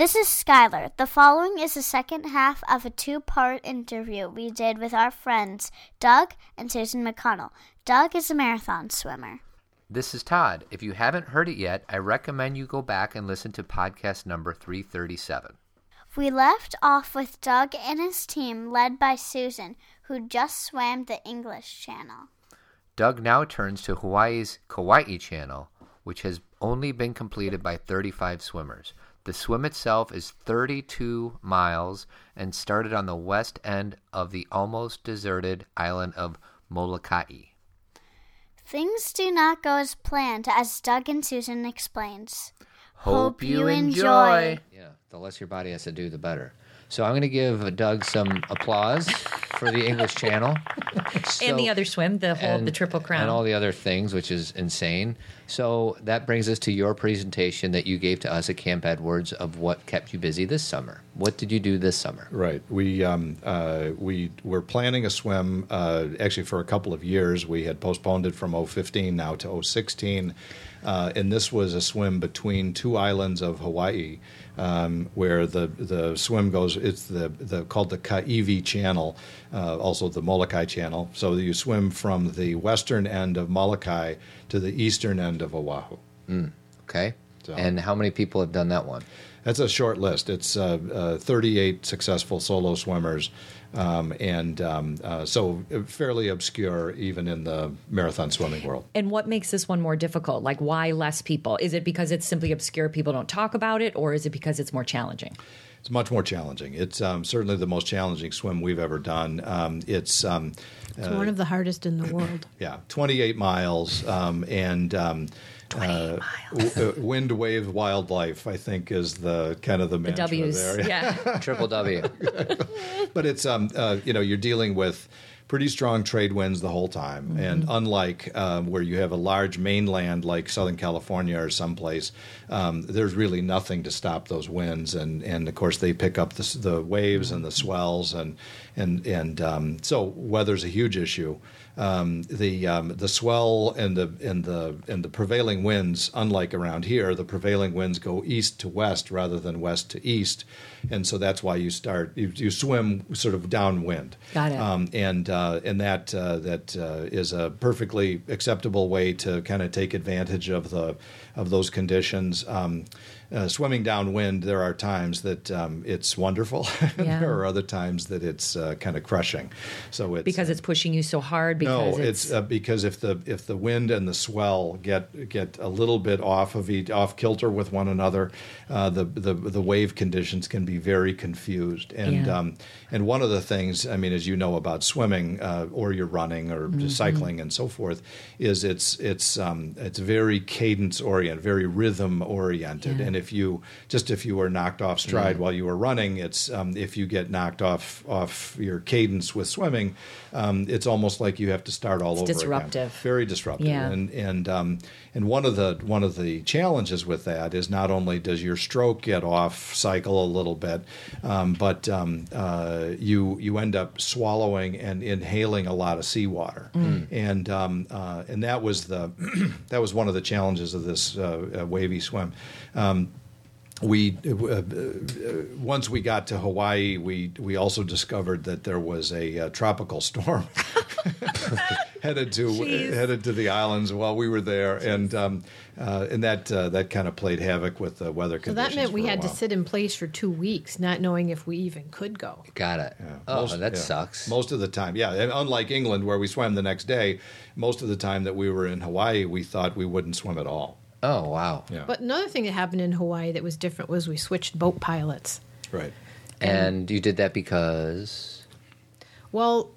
[0.00, 0.96] This is Skylar.
[0.96, 5.10] The following is the second half of a two part interview we did with our
[5.10, 7.50] friends Doug and Susan McConnell.
[7.84, 9.40] Doug is a marathon swimmer.
[9.90, 10.64] This is Todd.
[10.70, 14.24] If you haven't heard it yet, I recommend you go back and listen to podcast
[14.24, 15.58] number 337.
[16.16, 21.22] We left off with Doug and his team, led by Susan, who just swam the
[21.26, 22.28] English Channel.
[22.96, 25.68] Doug now turns to Hawaii's Kaiwi Channel,
[26.04, 28.94] which has only been completed by 35 swimmers.
[29.24, 35.04] The swim itself is 32 miles and started on the west end of the almost
[35.04, 36.38] deserted island of
[36.70, 37.42] Molokai.
[38.64, 42.52] Things do not go as planned, as Doug and Susan explains.
[42.94, 44.58] Hope, you enjoy.
[44.72, 46.52] Yeah, the less your body has to do, the better.
[46.88, 50.56] So I'm going to give Doug some applause for the English Channel
[51.24, 53.22] So- and the other swim, the whole, the triple crown.
[53.22, 55.16] and all the other things, which is insane.
[55.50, 59.32] So that brings us to your presentation that you gave to us at Camp Edwards
[59.32, 61.02] of what kept you busy this summer.
[61.14, 62.28] What did you do this summer?
[62.30, 62.62] Right.
[62.70, 67.48] We um, uh, we were planning a swim uh, actually for a couple of years.
[67.48, 70.34] We had postponed it from 015 now to 016.
[70.82, 74.18] Uh, and this was a swim between two islands of Hawaii,
[74.56, 76.76] um, where the, the swim goes.
[76.76, 79.16] It's the, the called the Kaiwi Channel,
[79.52, 81.10] uh, also the Molokai Channel.
[81.12, 84.14] So you swim from the western end of Molokai
[84.48, 85.96] to the eastern end of Oahu.
[86.88, 87.14] Okay.
[87.44, 89.02] So- And how many people have done that one?
[89.42, 90.28] That's a short list.
[90.28, 93.30] It's uh, uh, 38 successful solo swimmers,
[93.72, 98.84] um, and um, uh, so fairly obscure even in the marathon swimming world.
[98.94, 100.42] and what makes this one more difficult?
[100.42, 101.56] Like, why less people?
[101.62, 104.60] Is it because it's simply obscure, people don't talk about it, or is it because
[104.60, 105.34] it's more challenging?
[105.80, 106.74] It's much more challenging.
[106.74, 109.40] It's um, certainly the most challenging swim we've ever done.
[109.44, 110.52] Um, it's um,
[110.98, 112.46] It's one of the hardest in the world.
[112.58, 115.28] yeah, 28 miles, um, and um,
[115.70, 116.74] 28 miles.
[116.74, 118.46] w- uh, wind, wave, wildlife.
[118.46, 120.56] I think is the kind of the The mantra W's.
[120.62, 120.86] there.
[120.86, 121.38] Yeah.
[121.40, 122.02] Triple W.
[123.14, 125.08] but it's um uh, you know you're dealing with
[125.50, 127.36] pretty strong trade winds the whole time.
[127.36, 132.12] And unlike um, where you have a large mainland like southern california or someplace
[132.50, 134.94] um, there's really nothing to stop those winds.
[134.94, 138.36] And and of course they pick up the, the waves and the swells and
[138.76, 141.38] and and um, so weather's a huge issue
[141.80, 146.84] um, the um, the swell and the and the and the prevailing winds, unlike around
[146.84, 150.44] here, the prevailing winds go east to west rather than west to east,
[150.90, 154.16] and so that's why you start you, you swim sort of downwind.
[154.34, 154.58] Got it.
[154.58, 159.62] Um, and uh, and that uh, that uh, is a perfectly acceptable way to kind
[159.62, 160.96] of take advantage of the
[161.34, 162.46] of those conditions.
[162.46, 162.84] Um,
[163.32, 166.66] uh, swimming downwind, there are times that um, it's wonderful,
[166.98, 167.20] Yeah.
[167.20, 169.50] there are other times that it's uh, kind of crushing.
[169.90, 171.58] So it's because it's pushing you so hard.
[171.58, 175.58] Because no, it's, uh, because if the if the wind and the swell get get
[175.60, 178.30] a little bit off of each, off kilter with one another,
[178.68, 181.92] uh, the, the the wave conditions can be very confused.
[181.92, 182.38] And Yeah.
[182.38, 182.56] um,
[182.90, 186.06] and one of the things, I mean, as you know about swimming uh, or you're
[186.06, 186.88] running or Mm-hmm.
[186.88, 188.00] cycling and so forth,
[188.38, 192.98] is it's it's um, it's very cadence oriented, very rhythm oriented.
[192.98, 193.06] Yeah.
[193.06, 196.50] And if you just if you were knocked off stride while you were running, it's
[196.50, 199.94] um, if you get knocked off off your cadence with swimming,
[200.32, 202.28] um, it's almost like you have to start all It's over.
[202.30, 202.90] again.
[203.02, 203.66] Very disruptive.
[203.68, 203.88] Yeah.
[203.92, 204.78] And and um,
[205.14, 208.56] and one of the one of the challenges with that is not only does your
[208.56, 210.82] stroke get off cycle a little bit,
[211.22, 216.70] um, but um, uh, you you end up swallowing and inhaling a lot of seawater,
[216.74, 219.10] and um, uh, and that was the
[219.68, 222.32] that was one of the challenges of this uh, uh, wavy swim.
[222.74, 223.09] Um,
[223.82, 224.62] we uh, uh,
[225.58, 230.00] once we got to Hawaii, we we also discovered that there was a uh, tropical
[230.00, 230.46] storm
[232.02, 232.52] headed to
[232.92, 235.44] headed to the islands while we were there, and um,
[235.78, 238.72] uh, and that uh, that kind of played havoc with the weather So conditions.
[238.74, 241.46] So that meant we had to sit in place for two weeks, not knowing if
[241.46, 242.44] we even could go.
[242.54, 242.96] Got it.
[243.00, 243.78] Yeah, Oh, most- that yeah.
[243.78, 244.28] sucks.
[244.28, 245.12] Most of the time, yeah.
[245.12, 247.20] And unlike England, where we swam the next day,
[247.56, 250.46] most of the time that we were in Hawaii, we thought we wouldn't swim at
[250.46, 250.78] all.
[251.02, 251.64] Oh, wow.
[251.70, 254.80] Yeah, But another thing that happened in Hawaii that was different was we switched boat
[254.80, 255.40] pilots.
[255.72, 255.92] right.
[256.42, 258.46] And you did that because.
[259.30, 259.70] Well,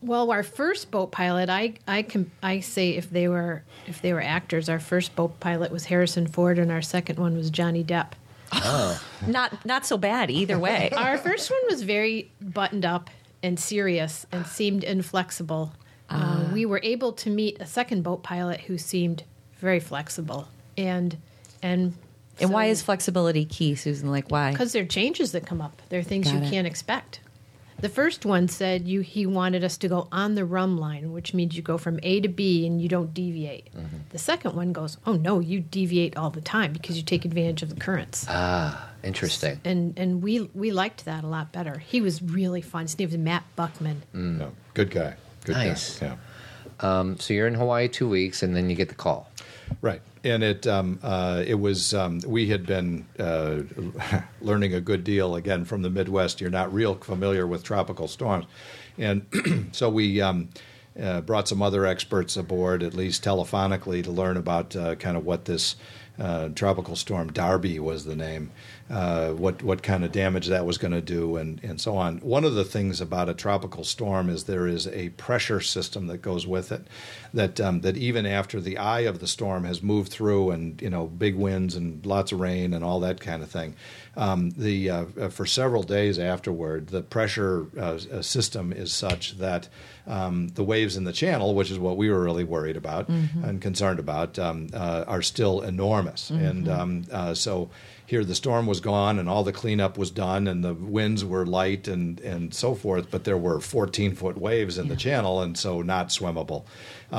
[0.00, 4.14] well, our first boat pilot, I I can I say if they were if they
[4.14, 7.84] were actors, our first boat pilot was Harrison Ford, and our second one was Johnny
[7.84, 8.12] Depp.
[8.52, 9.00] Oh.
[9.26, 10.90] not not so bad either way.
[10.96, 13.08] Our first one was very buttoned up
[13.42, 15.72] and serious and seemed inflexible.
[16.10, 19.24] Uh, we were able to meet a second boat pilot who seemed
[19.62, 21.16] very flexible and
[21.62, 21.94] and
[22.40, 24.10] and why is flexibility key, Susan?
[24.10, 24.50] Like why?
[24.52, 25.80] because there are changes that come up.
[25.88, 26.50] There are things Got you it.
[26.50, 27.20] can't expect.
[27.78, 31.34] The first one said you he wanted us to go on the rhumb line, which
[31.34, 33.74] means you go from A to B and you don't deviate.
[33.74, 33.96] Mm-hmm.
[34.10, 37.62] The second one goes, oh no, you deviate all the time because you take advantage
[37.62, 38.24] of the currents.
[38.28, 38.88] Ah.
[39.02, 39.60] Interesting.
[39.64, 41.78] and and we we liked that a lot better.
[41.78, 42.82] He was really fun.
[42.82, 44.02] His name was Matt Buckman.
[44.14, 45.14] Yeah, good guy.
[45.44, 45.98] Good Nice.
[45.98, 46.06] guy.
[46.06, 46.16] Yeah.
[46.82, 49.30] Um, so you're in Hawaii two weeks, and then you get the call.
[49.80, 53.62] Right, and it um, uh, it was um, we had been uh,
[54.40, 56.40] learning a good deal again from the Midwest.
[56.40, 58.46] You're not real familiar with tropical storms,
[58.98, 59.26] and
[59.72, 60.48] so we um,
[61.00, 65.24] uh, brought some other experts aboard, at least telephonically, to learn about uh, kind of
[65.24, 65.76] what this
[66.18, 68.50] uh, tropical storm Darby was the name,
[68.92, 72.18] uh, what what kind of damage that was going to do, and and so on.
[72.18, 76.18] One of the things about a tropical storm is there is a pressure system that
[76.18, 76.86] goes with it,
[77.34, 80.90] that um, that even after the eye of the storm has moved through, and you
[80.90, 83.74] know big winds and lots of rain and all that kind of thing,
[84.16, 89.38] um, the uh, uh, for several days afterward, the pressure uh, uh, system is such
[89.38, 89.68] that
[90.06, 93.60] um, the waves in the channel, which is what we were really worried about and
[93.60, 96.30] concerned about, um, uh, are still enormous.
[96.30, 97.70] And um, uh, so
[98.04, 101.46] here the storm was gone and all the cleanup was done and the winds were
[101.46, 105.56] light and, and so forth, but there were 14 foot waves in the channel and
[105.56, 106.64] so not swimmable.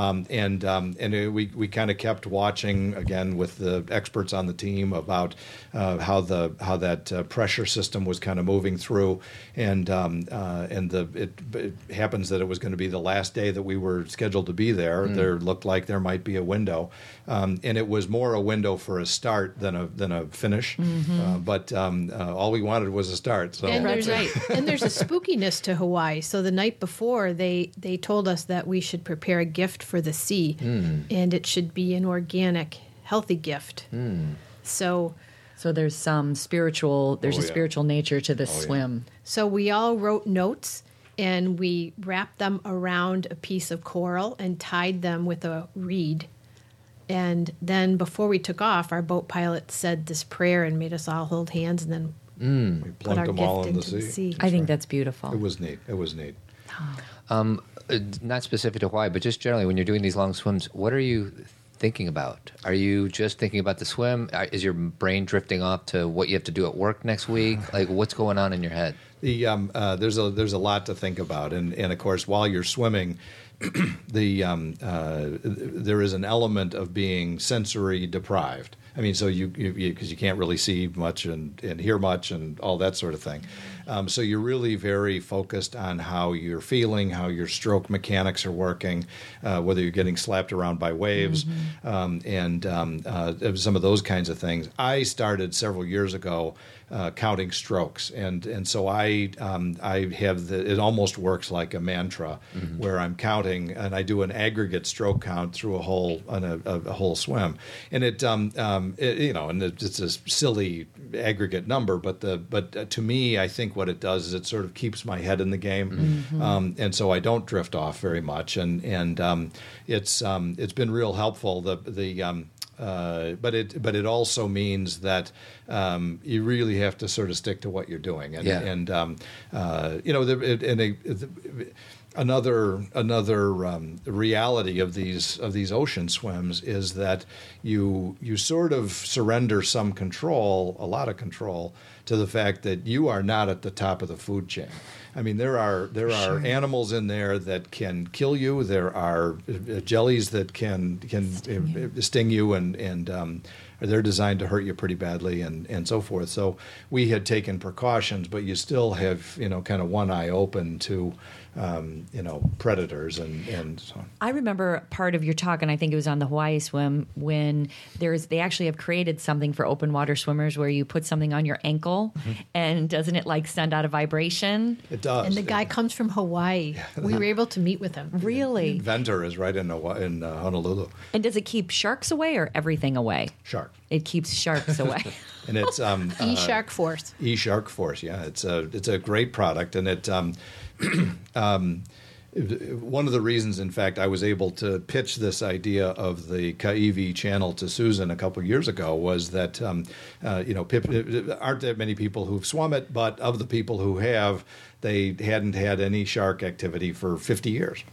[0.03, 4.33] Um, and um, and it, we, we kind of kept watching again with the experts
[4.33, 5.35] on the team about
[5.73, 9.21] uh, how the how that uh, pressure system was kind of moving through,
[9.55, 12.99] and um, uh, and the it, it happens that it was going to be the
[12.99, 15.07] last day that we were scheduled to be there.
[15.07, 16.89] There looked like there might be a window,
[17.27, 20.77] um, and it was more a window for a start than a than a finish.
[20.79, 23.55] Uh, but um, uh, all we wanted was a start.
[23.55, 26.21] So And there's a, and there's a spookiness to Hawaii.
[26.21, 30.01] So the night before, they they told us that we should prepare a gift for
[30.01, 31.01] the sea, hmm.
[31.11, 33.85] and it should be an organic, healthy gift.
[33.91, 34.31] Hmm.
[34.63, 35.13] So
[35.55, 37.17] So there's some spiritual.
[37.17, 37.47] There's Oh, a yeah.
[37.51, 38.65] spiritual nature to this oh, yeah.
[38.65, 39.05] swim.
[39.23, 40.81] so we all wrote notes.
[41.15, 46.25] And we wrapped them around a piece of coral and tied them with a reed.
[47.07, 51.07] And then before we took off, our boat pilot said this prayer and made us
[51.07, 53.95] all hold hands and then we put plunked our them gift all in the into
[53.95, 54.31] the sea.
[54.31, 54.37] sea.
[54.39, 55.31] I think that's beautiful.
[55.33, 55.79] It was neat.
[55.87, 56.35] It was neat.
[57.89, 60.93] Uh, not specific to Hawaii, but just generally, when you're doing these long swims, what
[60.93, 61.31] are you
[61.77, 62.51] thinking about?
[62.63, 64.29] Are you just thinking about the swim?
[64.51, 67.59] Is your brain drifting off to what you have to do at work next week?
[67.73, 68.95] Like, what's going on in your head?
[69.21, 72.27] The um, uh, there's a there's a lot to think about, and and of course
[72.27, 73.17] while you're swimming,
[74.11, 78.75] the um, uh, there is an element of being sensory deprived.
[78.95, 81.97] I mean, so you because you, 'cause you can't really see much and, and hear
[81.97, 83.41] much and all that sort of thing.
[83.87, 88.51] Um, so you're really very focused on how you're feeling, how your stroke mechanics are
[88.51, 89.05] working,
[89.43, 91.45] uh, whether you're getting slapped around by waves,
[91.83, 94.69] um, and um, uh, some of those kinds of things.
[94.77, 96.53] I started several years ago
[96.93, 101.73] uh, counting strokes, and and so I um, I have the it almost works like
[101.73, 102.39] a mantra
[102.77, 106.59] where I'm counting and I do an aggregate stroke count through a whole on a,
[106.65, 107.57] a, whole swim,
[107.91, 112.21] and it, um, um, it you know and it, it's a silly aggregate number, but
[112.21, 115.03] the but uh, to me I think what it does is it sort of keeps
[115.03, 118.85] my head in the game, um, and so I don't drift off very much, and
[118.85, 119.51] and um,
[119.87, 121.61] it's um, it's been real helpful.
[121.61, 125.31] The the um, uh, but it but it also means that
[125.69, 128.59] um, you really have to sort of stick to what you're doing, and Yeah.
[128.61, 129.15] and um,
[129.51, 131.29] uh, you know, the, it, and a, the,
[132.15, 137.25] another another um, reality of these of these ocean swims is that
[137.61, 141.73] you you sort of surrender some control, a lot of control,
[142.05, 144.69] to the fact that you are not at the top of the food chain.
[145.15, 148.63] I mean, there are there are animals in there that can kill you.
[148.63, 153.43] There are uh, jellies that can can sting you, sting you and and um,
[153.79, 156.29] they're designed to hurt you pretty badly and and so forth.
[156.29, 156.57] So
[156.89, 160.79] we had taken precautions, but you still have you know kind of one eye open
[160.79, 161.13] to
[161.55, 164.09] um, you know predators and and so on.
[164.21, 167.07] I remember part of your talk, and I think it was on the Hawaii swim
[167.15, 167.69] when
[167.99, 171.45] there's they actually have created something for open water swimmers where you put something on
[171.45, 172.13] your ankle,
[172.53, 174.81] and doesn't it like send out a vibration?
[174.89, 175.27] It does.
[175.27, 176.75] And the guy comes from Hawaii.
[177.01, 178.09] We were able to meet with him.
[178.13, 178.71] Really?
[178.77, 180.89] Inventor is right in Hawa- in uh, Honolulu.
[181.13, 183.29] And does it keep sharks away or everything away?
[183.43, 183.73] Shark.
[183.89, 185.03] It keeps sharks away.
[185.47, 187.13] And it's um, E Shark Force.
[187.19, 188.01] E Shark Force.
[188.01, 190.35] Yeah, it's a it's a great product, and it um,
[191.35, 191.83] um,
[192.35, 196.53] one of the reasons, in fact, I was able to pitch this idea of the
[196.53, 199.85] Kaiwi channel to Susan a couple of years ago was that um,
[200.23, 200.85] uh, you know pip,
[201.39, 204.43] aren't that many people who've swum it, but of the people who have,
[204.81, 207.83] they hadn't had any shark activity for 50 years.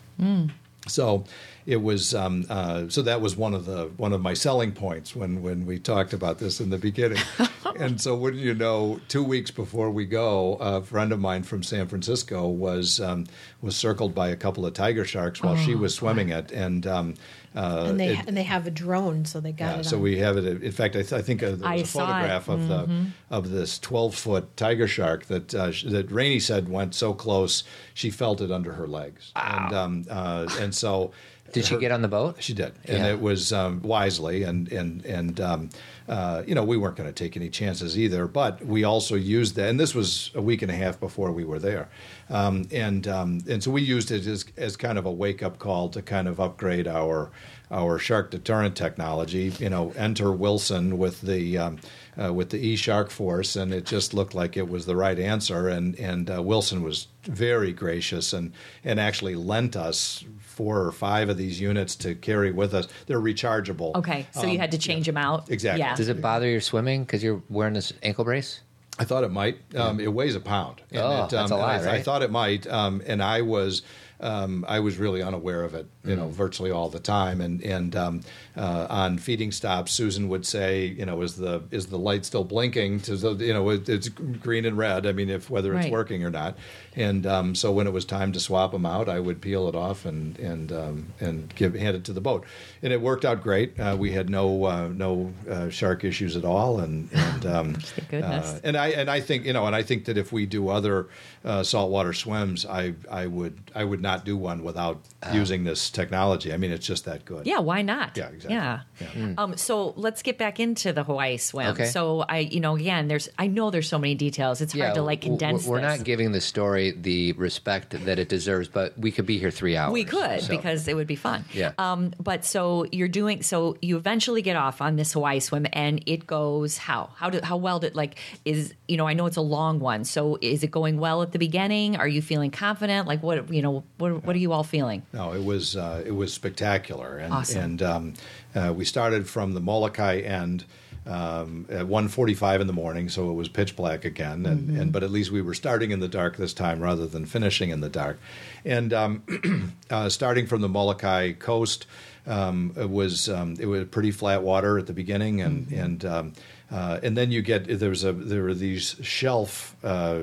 [0.88, 1.24] So
[1.70, 5.14] it was um, uh, so that was one of the one of my selling points
[5.14, 7.22] when when we talked about this in the beginning.
[7.78, 11.62] and so, wouldn't you know, two weeks before we go, a friend of mine from
[11.62, 13.26] San Francisco was um,
[13.62, 16.86] was circled by a couple of tiger sharks while she was swimming it, and.
[16.86, 17.14] Um,
[17.52, 19.84] uh, and they it- and they have a drone, so they got yeah, it.
[19.84, 20.02] so on.
[20.02, 20.62] we have it.
[20.62, 22.06] In fact, I, th- I think uh, there I was a saw it.
[22.12, 26.68] photograph of the of this twelve foot tiger shark that uh, sh- that Rainey said
[26.68, 31.10] went so close she felt it under her legs, and um, uh, and so
[31.52, 32.36] Did she her- get on the boat?
[32.40, 33.12] She did, and Yeah.
[33.12, 35.70] it was um, wisely, and and and um,
[36.08, 38.26] uh, you know we weren't going to take any chances either.
[38.26, 41.44] But we also used that, and this was a week and a half before we
[41.44, 41.88] were there,
[42.28, 45.58] um, and um, and so we used it as as kind of a wake up
[45.58, 47.30] call to kind of upgrade our
[47.70, 49.52] our shark deterrent technology.
[49.58, 51.78] You know, enter Wilson with the um,
[52.20, 55.18] uh, with the E Shark Force, and it just looked like it was the right
[55.18, 55.68] answer.
[55.68, 58.52] And and uh, Wilson was very gracious and
[58.84, 60.24] and actually lent us
[60.60, 62.86] four or five of these units to carry with us.
[63.06, 63.94] They're rechargeable.
[63.96, 65.50] Okay, so you Um, had to change them out.
[65.50, 65.80] Exactly.
[65.80, 65.96] Yeah.
[65.96, 68.60] Does it bother your swimming because you're wearing this ankle brace?
[68.98, 69.56] I thought it might.
[69.74, 70.82] Um, It weighs a pound.
[70.90, 73.40] And Oh, it, that's a um, lot, I, I thought it might, um, and I
[73.40, 73.80] was.
[74.20, 76.18] Um, I was really unaware of it, you Mm.
[76.18, 77.40] know, virtually all the time.
[77.40, 78.20] And and um,
[78.56, 82.44] uh, on feeding stops, Susan would say, you know, is the is the light still
[82.44, 83.00] blinking?
[83.00, 85.06] To the, you know, it, it's green and red.
[85.06, 85.92] I mean, if whether it's Right.
[85.92, 86.56] working or not.
[86.96, 89.74] And um, so when it was time to swap them out, I would peel it
[89.76, 92.44] off and and um, and give hand it to the boat,
[92.82, 93.78] and it worked out great.
[93.78, 97.72] Uh, we had no uh, no uh, shark issues at all, and and um,
[98.10, 98.46] goodness.
[98.54, 100.68] uh, and I and I think you know, and I think that if we do
[100.68, 101.06] other
[101.44, 105.00] uh, saltwater swims, I I would I would not do one without
[105.32, 106.52] using this technology.
[106.52, 107.46] I mean, it's just that good.
[107.46, 108.16] Yeah, why not?
[108.16, 108.54] Yeah, exactly.
[108.54, 108.80] Yeah.
[109.00, 109.34] Yeah.
[109.38, 111.68] Um, so let's get back into the Hawaii swim.
[111.68, 111.86] Okay.
[111.86, 114.60] So I, you know, again, there's I know there's so many details.
[114.60, 115.66] It's hard to like w- condense.
[115.66, 115.98] We're this.
[115.98, 119.76] not giving the story the respect that it deserves, but we could be here three
[119.76, 119.92] hours.
[119.92, 121.44] We could so- because it would be fun.
[121.52, 121.72] Yeah.
[121.78, 126.02] Um, but so you're doing so you eventually get off on this Hawaii swim and
[126.06, 127.10] it goes how?
[127.16, 130.04] How do how well did like is you know, I know it's a long one.
[130.04, 131.96] So is it going well at the beginning?
[131.96, 133.06] Are you feeling confident?
[133.06, 135.02] Like what you know, what what are you all feeling?
[135.12, 137.62] No, it was uh, it was spectacular, and Awesome.
[137.62, 138.14] and um,
[138.54, 140.64] uh, we started from the Molokai end
[141.06, 144.80] um, at 1.45 in the morning, so it was pitch black again, and, Mm-hmm.
[144.80, 147.70] and but at least we were starting in the dark this time rather than finishing
[147.70, 148.18] in the dark,
[148.64, 151.86] and um, uh, starting from the Molokai coast.
[152.26, 155.80] Um, it was um, it was pretty flat water at the beginning, and Mm-hmm.
[155.80, 156.32] and um,
[156.70, 160.20] uh, and then you get there was a there were these shelf uh,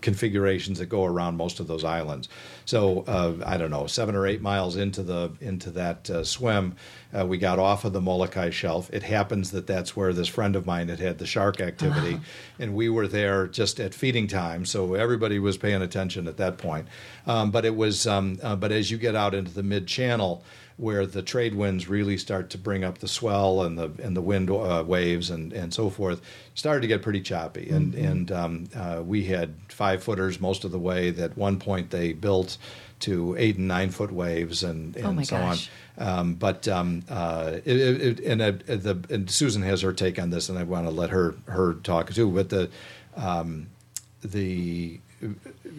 [0.00, 2.28] configurations that go around most of those islands.
[2.64, 6.76] So uh, I don't know, seven or eight miles into the into that uh, swim,
[7.12, 8.88] uh, we got off of the Molokai shelf.
[8.92, 12.18] It happens that that's where this friend of mine had had the shark activity,
[12.58, 16.56] and we were there just at feeding time, so everybody was paying attention at that
[16.56, 16.86] point.
[17.26, 20.42] Um, but it was, um, uh, but as you get out into the mid channel
[20.80, 24.22] where the trade winds really start to bring up the swell and the and the
[24.22, 26.20] wind uh, waves and, and so forth,
[26.54, 27.68] started to get pretty choppy.
[27.68, 31.10] And and um, uh, we had five footers most of the way.
[31.10, 32.56] That one point they built
[33.00, 35.70] to eight and nine foot waves and, and Oh so gosh.
[35.98, 36.06] on.
[36.08, 40.18] Um, but um, uh, it, it, it- and, uh, the, and Susan has her take
[40.18, 42.30] on this, and I want to let her her talk too.
[42.30, 42.70] But the
[43.16, 43.68] um,
[44.22, 44.98] the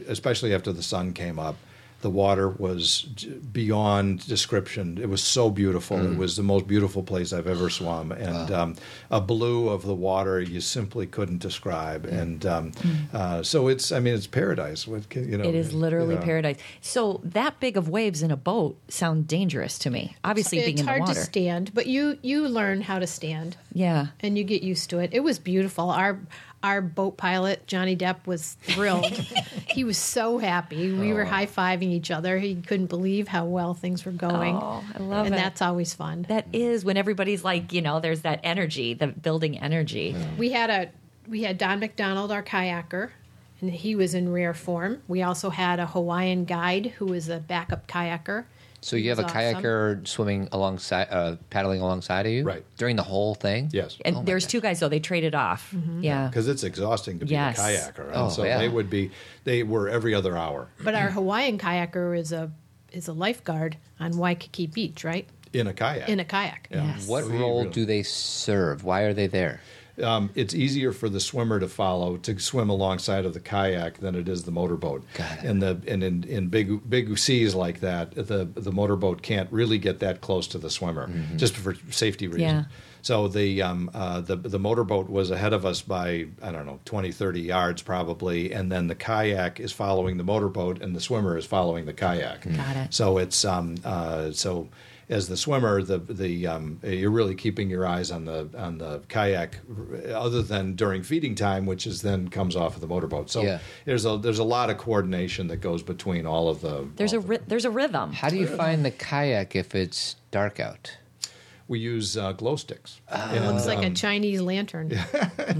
[0.07, 1.55] especially after the sun came up,
[2.01, 3.03] the water was
[3.51, 4.97] beyond description.
[4.97, 5.97] It was so beautiful.
[6.11, 8.75] It was the most beautiful place I've ever swum, and um,
[9.09, 12.05] a blue of the water you simply couldn't describe.
[12.05, 12.71] And um,
[13.13, 14.87] uh, so it's, I mean, it's paradise.
[14.87, 15.47] What can, you know?
[15.47, 16.21] It is literally yeah.
[16.21, 16.57] paradise.
[16.81, 20.15] So that big of waves in a boat sound dangerous to me.
[20.23, 21.19] Obviously, being it's in the water, it's hard water.
[21.19, 24.07] to stand, but you you learn how to stand Yeah.
[24.19, 25.09] and you get used to it.
[25.13, 25.89] It was beautiful.
[25.89, 26.19] Our
[26.63, 29.05] our boat pilot Johnny Depp was thrilled.
[29.67, 30.91] he was so happy.
[30.93, 31.15] We Oh.
[31.15, 32.37] were high fiving each other.
[32.39, 34.55] He couldn't believe how well things were going.
[34.55, 35.37] Oh, I love and it.
[35.37, 36.25] And that's always fun.
[36.29, 40.15] That is when everybody's like, you know, there's that energy, the building energy.
[40.37, 40.89] We had a
[41.27, 43.09] we had Don McDonald, our kayaker,
[43.61, 45.01] and he was in rare form.
[45.07, 48.45] We also had a Hawaiian guide who was a backup kayaker.
[48.83, 49.37] So you have a awesome.
[49.61, 52.63] kayaker swimming alongside, uh, paddling alongside of you, Right.
[52.77, 53.69] During the whole thing.
[53.71, 53.97] Yes.
[54.03, 54.49] And Oh there's God.
[54.49, 55.73] two guys though; they traded off.
[55.99, 56.27] Yeah.
[56.27, 57.59] because it's exhausting to be Yes.
[57.59, 58.07] a kayaker.
[58.07, 58.57] And Oh, so yeah.
[58.57, 59.11] they would be,
[59.43, 62.51] they were every other hour But our Hawaiian kayaker is a
[62.91, 65.27] is a lifeguard on Waikiki Beach, right?
[65.53, 66.07] in a kayak.
[66.09, 66.67] In a kayak.
[66.71, 66.85] Yeah.
[66.95, 67.07] Yes.
[67.07, 68.83] What So role really- do they serve?
[68.85, 69.59] Why are they there?
[70.03, 74.15] Um, it's easier for the swimmer to follow to swim alongside of the kayak than
[74.15, 75.03] it is the motorboat.
[75.15, 75.43] Got it.
[75.43, 79.77] And the and in, in big big seas like that, the the motorboat can't really
[79.77, 81.37] get that close to the swimmer Mm-hmm.
[81.37, 82.41] just for safety reasons.
[82.41, 82.63] Yeah.
[83.03, 86.79] So the um, uh, the the motorboat was ahead of us by I don't know
[86.85, 91.35] 20 30 yards probably and then the kayak is following the motorboat and the swimmer
[91.37, 92.43] is following the kayak.
[92.55, 92.93] Got it.
[92.93, 94.69] So it's um uh, so
[95.11, 99.01] as the swimmer, the the um, you're really keeping your eyes on the on the
[99.09, 99.59] kayak,
[100.13, 103.29] other than during feeding time, which is then comes off of the motorboat.
[103.29, 103.59] So Yeah.
[103.85, 106.87] there's a there's a lot of coordination that goes between all of the.
[106.95, 108.13] There's a the- ry- there's a rhythm.
[108.13, 110.97] How do you find the kayak if it's dark out?
[111.71, 112.99] We use uh, glow sticks.
[113.09, 114.89] It looks like a um, Chinese lantern.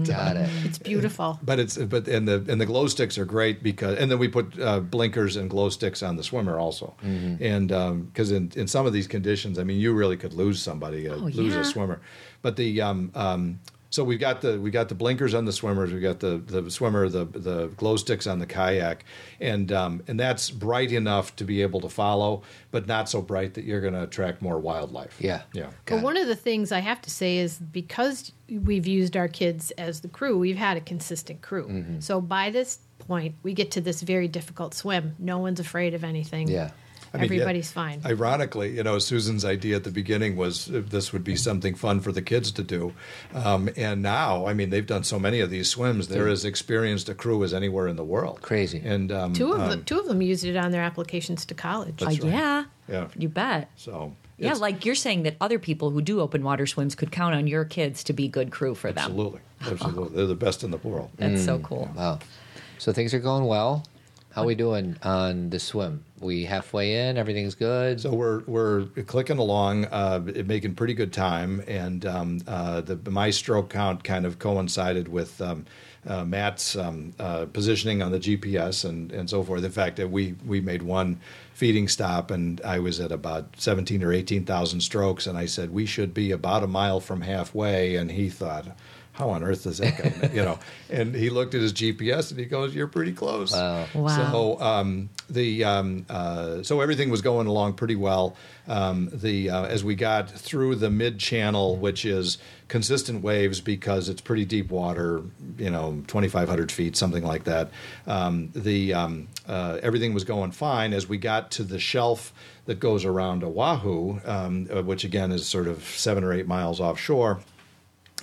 [0.03, 0.49] Got it.
[0.65, 1.39] It's beautiful.
[1.41, 4.27] But it's but and the and the glow sticks are great because and then we
[4.27, 8.85] put uh, blinkers and glow sticks on the swimmer also, and because in in some
[8.85, 11.61] of these conditions, I mean, you really could lose somebody, uh, lose yeah.
[11.61, 12.01] a swimmer.
[12.41, 13.59] But the um, um,
[13.91, 16.71] so we've got the we got the blinkers on the swimmers, We've got the the
[16.71, 19.03] swimmer, the the glow sticks on the kayak,
[19.39, 23.53] and um, and that's bright enough to be able to follow, but not so bright
[23.55, 25.17] that you're going to attract more wildlife.
[25.19, 25.41] Yeah.
[25.53, 25.63] yeah.
[25.63, 26.03] Got But it.
[26.03, 29.99] one of the things I have to say is because we've used our kids as
[29.99, 31.67] the crew, we've had a consistent crew.
[31.67, 31.99] Mm-hmm.
[31.99, 35.15] So by this point, we get to this very difficult swim.
[35.19, 36.47] No one's afraid of anything.
[36.47, 36.71] Yeah.
[37.13, 38.01] I mean, yeah, Everybody's fine.
[38.05, 41.99] Ironically, you know, Susan's idea at the beginning was uh, this would be something fun
[41.99, 42.93] for the kids to do,
[43.33, 46.07] um, and now, I mean, they've done so many of these swims.
[46.07, 48.41] They're as experienced a crew as anywhere in the world.
[48.41, 48.81] Crazy.
[48.83, 51.53] And um, two of um, them, two of them used it on their applications to
[51.53, 52.01] college.
[52.01, 52.23] Uh, right.
[52.23, 52.63] yeah.
[52.87, 53.07] Yeah.
[53.17, 53.69] You bet.
[53.75, 57.11] so Yeah, it's- like you're saying that other people who do open water swims could
[57.11, 59.03] count on your kids to be good crew for them.
[59.05, 61.09] absolutely, absolutely, they're the best in the world.
[61.17, 61.89] That's so cool.
[61.95, 62.19] Wow.
[62.77, 63.85] So things are going well.
[64.31, 66.05] How we doing on the swim?
[66.21, 67.17] We halfway in.
[67.17, 67.99] Everything's good.
[67.99, 73.29] So we're we're clicking along, uh, making pretty good time, and um, uh, the my
[73.29, 75.65] stroke count kind of coincided with um,
[76.07, 79.63] uh, Matt's um, uh, positioning on the GPS and, and so forth.
[79.63, 81.19] The fact, that we we made one
[81.53, 85.71] feeding stop, and I was at about seventeen or eighteen thousand strokes, and I said
[85.71, 88.67] we should be about a mile from halfway, and he thought.
[89.21, 90.33] How on earth is that going?
[90.35, 90.57] you know,
[90.89, 93.85] and he looked at his GPS and he goes, "You're pretty close." Wow.
[93.93, 94.31] Wow.
[94.31, 98.35] So um, the um, uh, so everything was going along pretty well.
[98.67, 104.09] Um, the uh, as we got through the mid channel, which is consistent waves because
[104.09, 105.21] it's pretty deep water,
[105.55, 107.69] you know, 2,500 feet, something like that.
[108.07, 112.33] Um, the um, uh, everything was going fine as we got to the shelf
[112.65, 116.79] that goes around Oahu, um, uh, which again is sort of seven or eight miles
[116.79, 117.41] offshore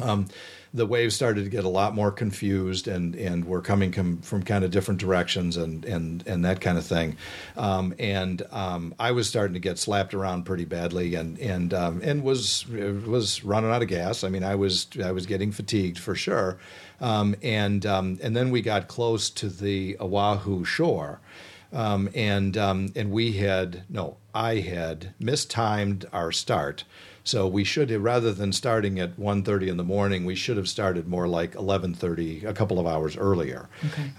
[0.00, 0.26] um,
[0.74, 4.42] the waves started to get a lot more confused and, and were coming com- from
[4.42, 7.16] kind of different directions and, and, and that kind of thing.
[7.56, 12.00] Um, and um, I was starting to get slapped around pretty badly and and um,
[12.02, 14.24] and was was running out of gas.
[14.24, 16.58] I mean, I was I was getting fatigued for sure.
[17.00, 21.20] Um, and um, and then we got close to the Oahu shore.
[21.72, 26.84] Um, and um, and we had no, I had mistimed our start,
[27.28, 30.66] so we should have rather than starting at 1.30 in the morning, we should have
[30.66, 33.68] started more like eleven thirty, a couple of hours earlier,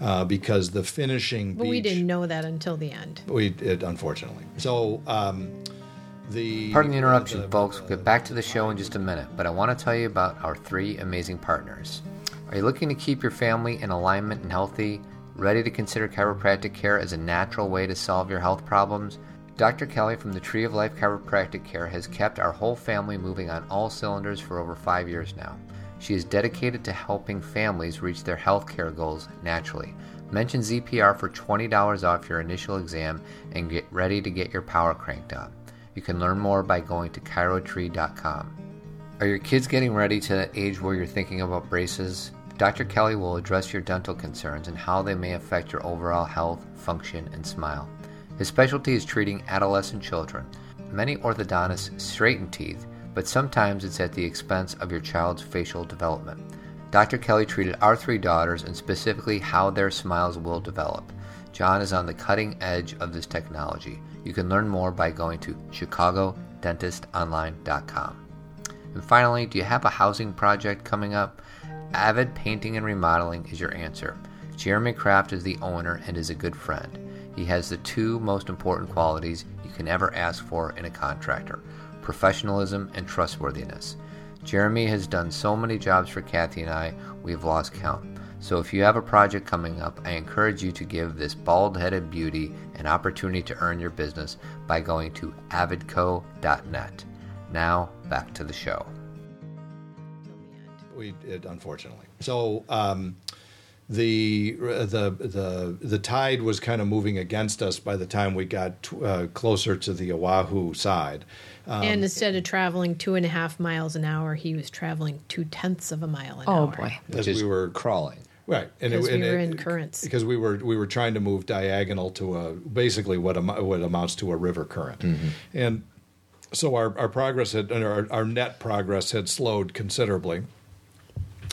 [0.00, 1.54] uh, because the finishing.
[1.54, 3.22] but we didn't know that until the end.
[3.26, 4.44] We it, unfortunately.
[4.58, 5.50] So um,
[6.30, 7.80] the Pardon the interruption, the- folks.
[7.80, 9.94] We'll get back to the show in just a minute, but I want to tell
[9.96, 12.02] you about our three amazing partners.
[12.50, 15.00] Are you looking to keep your family in alignment and healthy?
[15.34, 19.18] Ready to consider chiropractic care as a natural way to solve your health problems?
[19.60, 19.84] Dr.
[19.84, 23.66] Kelly from the Tree of Life Chiropractic Care has kept our whole family moving on
[23.68, 25.54] all cylinders for over five years now.
[25.98, 29.94] She is dedicated to helping families reach their health care goals naturally.
[30.30, 34.94] Mention ZPR for $20 off your initial exam and get ready to get your power
[34.94, 35.52] cranked up.
[35.94, 38.56] You can learn more by going to chirotree.com.
[39.20, 42.32] Are your kids getting ready to age where you're thinking about braces?
[42.56, 42.86] Dr.
[42.86, 47.28] Kelly will address your dental concerns and how they may affect your overall health, function,
[47.34, 47.86] and smile.
[48.40, 50.46] His specialty is treating adolescent children.
[50.90, 56.40] Many orthodontists straighten teeth, but sometimes it's at the expense of your child's facial development.
[56.90, 57.18] Dr.
[57.18, 61.12] Kelly treated our three daughters and specifically how their smiles will develop.
[61.52, 64.00] John is on the cutting edge of this technology.
[64.24, 68.26] You can learn more by going to chicagodentistonline.com.
[68.94, 71.42] And finally, do you have a housing project coming up?
[71.92, 74.16] Avid Painting and Remodeling is your answer.
[74.56, 77.09] Jeremy Kraft is the owner and is a good friend.
[77.36, 81.60] He has the two most important qualities you can ever ask for in a contractor
[82.02, 83.96] professionalism and trustworthiness.
[84.42, 88.18] Jeremy has done so many jobs for Cathy and I, we've lost count.
[88.40, 91.76] So if you have a project coming up, I encourage you to give this bald
[91.76, 97.04] headed beauty an opportunity to earn your business by going to avidco.net.
[97.52, 98.86] Now, back to the show.
[100.96, 102.06] We it, unfortunately.
[102.20, 103.16] So um,
[103.90, 108.44] the the the the tide was kind of moving against us by the time we
[108.44, 111.24] got uh, closer to the Oahu side.
[111.66, 115.18] Um, and instead of traveling two and a half miles an hour, he was traveling
[115.28, 116.74] two tenths of a mile an Oh hour.
[116.78, 116.98] Oh boy.
[117.10, 118.18] as Which is we were crawling.
[118.46, 120.04] right, and Because and we were in currents.
[120.04, 123.82] because we were we were trying to move diagonal to a basically what am, what
[123.82, 125.28] amounts to a river current, Mm-hmm.
[125.54, 125.82] and
[126.52, 130.42] so our, our progress had our, our net progress had slowed considerably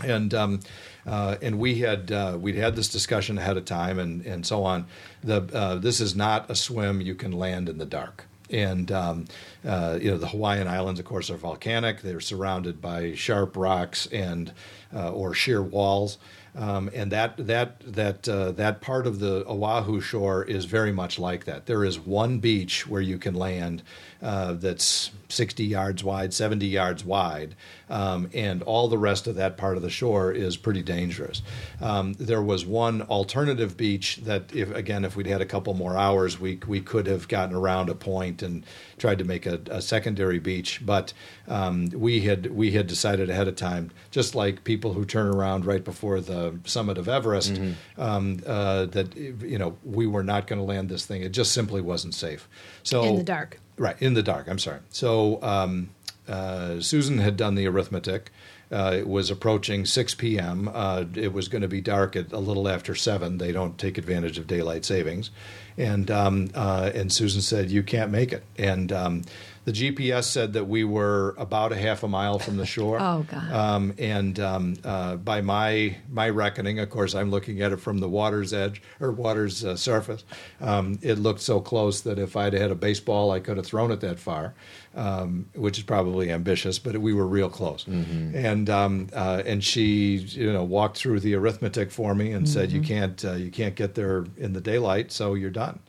[0.03, 0.59] and um,
[1.07, 4.63] uh, and we had uh, we'd had this discussion ahead of time and and so
[4.63, 4.85] on.
[5.23, 8.25] The uh, this is not a swim you can land in the dark.
[8.49, 9.25] And um,
[9.65, 12.01] uh, you know the Hawaiian Islands, of course, are volcanic.
[12.01, 14.53] They're surrounded by sharp rocks and
[14.93, 16.17] uh, or sheer walls.
[16.57, 21.19] Um, and that that that uh, that part of the Oahu shore is very much
[21.19, 21.67] like that.
[21.67, 23.83] There is one beach where you can land
[24.23, 27.55] uh, that's 60 yards wide, 70 yards wide,
[27.91, 31.43] um, and all the rest of that part of the shore is pretty dangerous.
[31.79, 35.95] Um, there was one alternative beach that, if again, if we'd had a couple more
[35.95, 38.65] hours, we we could have gotten around a point and
[38.97, 41.13] tried to make a, a secondary beach, but
[41.47, 45.65] um, we had we had decided ahead of time, just like people who turn around
[45.65, 48.01] right before the summit of Everest, Mm-hmm.
[48.01, 51.21] um, uh, that you know we were not going to land this thing.
[51.21, 52.47] It just simply wasn't safe.
[52.83, 53.59] So In the dark.
[53.77, 54.47] right in the dark.
[54.49, 54.79] I'm sorry.
[54.89, 55.89] So um,
[56.27, 58.31] uh, Susan had done the arithmetic.
[58.71, 60.69] Uh, it was approaching 6 p.m.
[60.73, 63.37] Uh, it was going to be dark at a little after seven.
[63.37, 65.31] They don't take advantage of daylight savings,
[65.77, 68.43] and um, uh, and Susan said you can't make it.
[68.57, 69.21] And um,
[69.67, 72.97] the GPS said that we were about a half a mile from the shore.
[73.07, 73.51] Oh, God.
[73.51, 77.99] Um, and um, uh, by my my reckoning, of course, I'm looking at it from
[77.99, 80.23] the water's edge or water's uh, surface.
[80.59, 83.91] Um, it looked so close that if I'd had a baseball, I could have thrown
[83.91, 84.53] it that far,
[84.97, 87.85] um, which is probably ambitious, but we were real close.
[87.87, 92.71] And um, uh, and she, you know, walked through the arithmetic for me and said,
[92.71, 95.79] "You can't uh, you can't get there in the daylight, so you're done."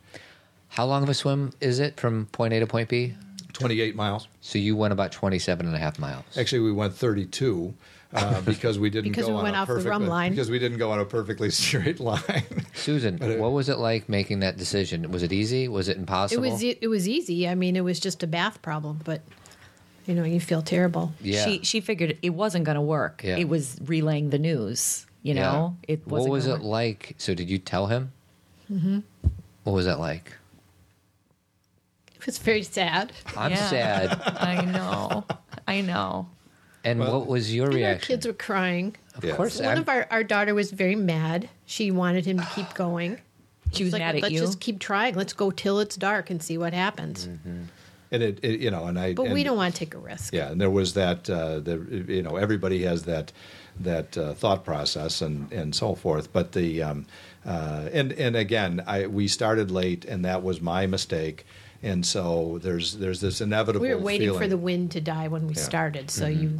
[0.69, 3.15] How long of a swim is it from point A to point B?
[3.53, 4.27] 28 miles.
[4.41, 6.23] So you went about 27 and a half miles.
[6.37, 7.73] Actually, we went 32
[8.13, 10.31] uh, because we didn't Because go we on a off the perfect rhumb line.
[10.31, 12.43] because we didn't go on a perfectly straight line.
[12.73, 15.11] Susan, what was it like making that decision?
[15.11, 15.67] Was it easy?
[15.67, 16.43] Was it impossible?
[16.43, 16.67] It impossible?
[16.69, 17.47] was it was easy.
[17.47, 19.21] I mean, it was just a bath problem, but
[20.07, 21.13] you know, you feel terrible.
[21.21, 21.45] yeah.
[21.45, 23.21] She she figured it wasn't going to work.
[23.23, 23.37] Yeah.
[23.37, 25.05] It was relaying the news.
[25.21, 25.43] You Yeah.
[25.51, 26.29] know, it wasn't.
[26.29, 26.63] What was it work.
[26.63, 27.15] like?
[27.17, 28.11] So did you tell him?
[28.71, 28.99] Mm-hmm.
[29.65, 30.33] What was that like?
[32.15, 33.11] It was very sad.
[33.37, 33.69] I'm Yeah.
[33.69, 34.21] sad.
[34.37, 35.25] I know.
[35.67, 36.27] I know.
[36.83, 38.95] And what was your And our kids were crying.
[39.15, 39.35] of Yeah.
[39.35, 41.49] course, One I'm- of our, our daughter was very mad.
[41.65, 43.17] She wanted him to keep going.
[43.73, 44.39] She was like, mad at let's you.
[44.39, 45.15] just keep trying.
[45.15, 47.25] Let's go till it's dark and see what happens.
[48.11, 49.13] and it, it, you know, and I.
[49.13, 50.33] But and, we don't want to take a risk.
[50.33, 51.29] Yeah, and there was that.
[51.29, 53.31] Uh, the you know everybody has that
[53.81, 56.33] that uh, thought process and and so forth.
[56.33, 57.05] But the um,
[57.45, 61.45] uh, and and again, I we started late, and that was my mistake.
[61.81, 63.85] And so there's there's this inevitable.
[63.85, 65.61] We were waiting for the wind to die when we Yeah.
[65.61, 66.11] started.
[66.11, 66.41] So Mm-hmm.
[66.43, 66.59] you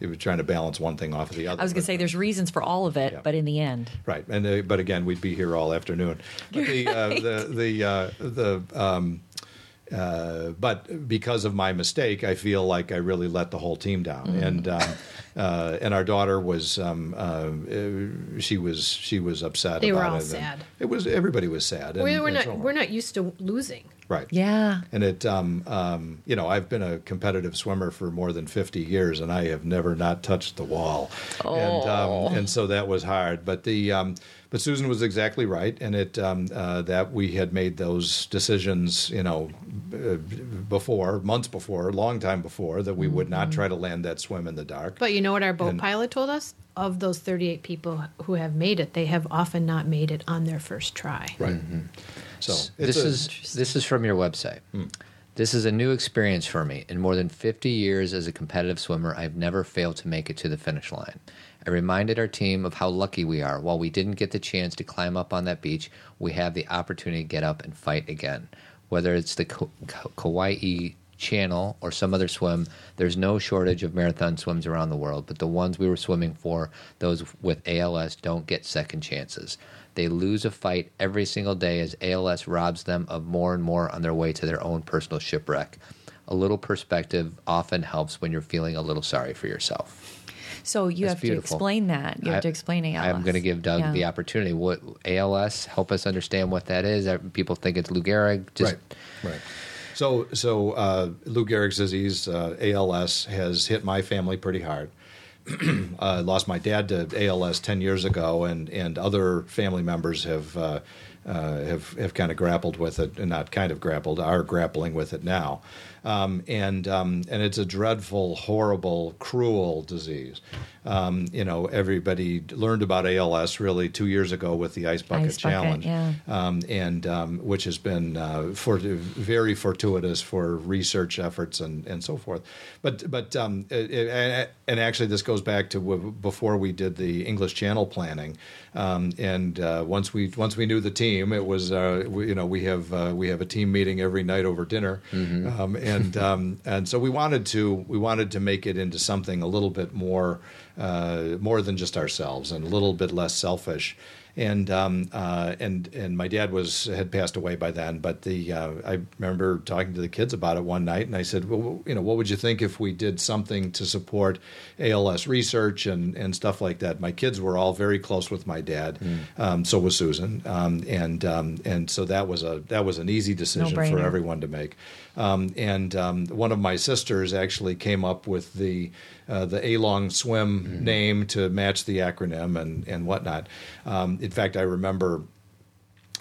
[0.00, 1.60] You were trying to balance one thing off of the other.
[1.60, 3.20] I was going to say there's reasons for all of it, Yeah.
[3.22, 6.20] but in the end, Right, and uh, but again, we'd be here all afternoon.
[6.52, 9.20] But the uh, the the uh, the um,
[9.92, 14.02] uh, but because of my mistake, I feel like I really let the whole team
[14.02, 14.26] down.
[14.26, 14.42] Mm-hmm.
[14.42, 14.90] And um,
[15.36, 17.18] uh, and our daughter was um, uh,
[17.70, 19.80] uh, she was she was upset.
[19.80, 20.22] They were about all it.
[20.22, 20.64] And sad.
[20.80, 21.96] It was everybody was sad.
[21.96, 23.84] And, we we're not so we're not used to losing.
[24.08, 24.26] Right.
[24.30, 24.80] yeah.
[24.92, 28.80] And it, um, um, you know, I've been a competitive swimmer for more than 50
[28.80, 31.10] years, and I have never not touched the wall.
[31.44, 32.26] And, Oh.
[32.28, 33.44] um, and so that was hard.
[33.44, 34.14] But the, um,
[34.50, 39.10] but Susan was exactly right, and it um, uh, that we had made those decisions,
[39.10, 39.50] you know,
[39.92, 40.14] uh,
[40.68, 43.30] before months before, a long time before, that we would Mm-hmm.
[43.34, 44.98] not try to land that swim in the dark.
[45.00, 46.54] But you know what our boat And- pilot told us?
[46.76, 50.42] Of those 38 people who have made it, they have often not made it on
[50.44, 51.28] their first try.
[51.38, 51.60] right.
[52.52, 54.60] So this a- is this is from your website.
[54.72, 54.84] Hmm.
[55.36, 56.84] This is a new experience for me.
[56.88, 60.36] In more than 50 years as a competitive swimmer, I've never failed to make it
[60.38, 61.18] to the finish line.
[61.66, 63.58] I reminded our team of how lucky we are.
[63.58, 66.68] While we didn't get the chance to climb up on that beach, we have the
[66.68, 68.48] opportunity to get up and fight again.
[68.90, 73.94] Whether it's the Ka- Ka- Kaiwi Channel or some other swim, there's no shortage of
[73.94, 78.14] marathon swims around the world, but the ones we were swimming for, those with ALS,
[78.14, 79.58] don't get second chances.
[79.94, 83.90] They lose a fight every single day as ALS robs them of more and more
[83.90, 85.78] on their way to their own personal shipwreck.
[86.26, 90.20] A little perspective often helps when you're feeling a little sorry for yourself.
[90.62, 91.42] So you That's have beautiful.
[91.42, 92.20] to explain that.
[92.22, 93.14] You have I- to explain ALS.
[93.14, 93.92] I'm going to give Doug Yeah.
[93.92, 94.54] the opportunity.
[94.54, 95.66] What ALS?
[95.66, 97.06] Help us understand what that is.
[97.34, 98.46] People think it's Lou Gehrig.
[98.54, 98.72] Just
[99.22, 99.40] right, right.
[99.94, 104.90] So, so uh, Lou Gehrig's disease, uh, ALS, has hit my family pretty hard.
[105.46, 110.56] I lost my dad to ALS ten years ago, and and other family members have
[110.56, 110.80] uh,
[111.26, 114.94] uh, have have kind of grappled with it, and not kind of grappled, are grappling
[114.94, 115.60] with it now.
[116.04, 120.40] Um, and um, and it's a dreadful, horrible, cruel disease.
[120.86, 125.28] Um, you know, everybody learned about ALS really two years ago with the Ice Bucket
[125.28, 126.12] Ice Bucket, Challenge, yeah.
[126.28, 132.04] um, and um, which has been uh, for, very fortuitous for research efforts and, and
[132.04, 132.42] so forth.
[132.82, 136.96] But but um, it, it, and actually, this goes back to w- before we did
[136.96, 138.36] the English Channel planning,
[138.74, 142.34] um, and uh, once we once we knew the team, it was uh, we, you
[142.34, 145.00] know we have uh, we have a team meeting every night over dinner,
[145.58, 149.42] um, and um, and so we wanted to we wanted to make it into something
[149.42, 150.40] a little bit more
[150.78, 153.96] uh, more than just ourselves and a little bit less selfish.
[154.36, 158.52] And um, uh, and and my dad was had passed away by then, but the
[158.52, 161.80] uh, I remember talking to the kids about it one night, and I said, well,
[161.86, 164.40] you know, what would you think if we did something to support
[164.80, 166.98] ALS research and and stuff like that?
[166.98, 168.98] My kids were all very close with my dad,
[169.38, 173.08] um, so was Susan, um, and um, and so that was a that was an
[173.08, 174.04] easy decision for No-brainer.
[174.04, 174.74] everyone to make.
[175.16, 178.90] Um, and um, one of my sisters actually came up with the
[179.28, 183.48] uh, the A Long Swim name to match the acronym and and whatnot.
[183.86, 185.22] Um, in fact, I remember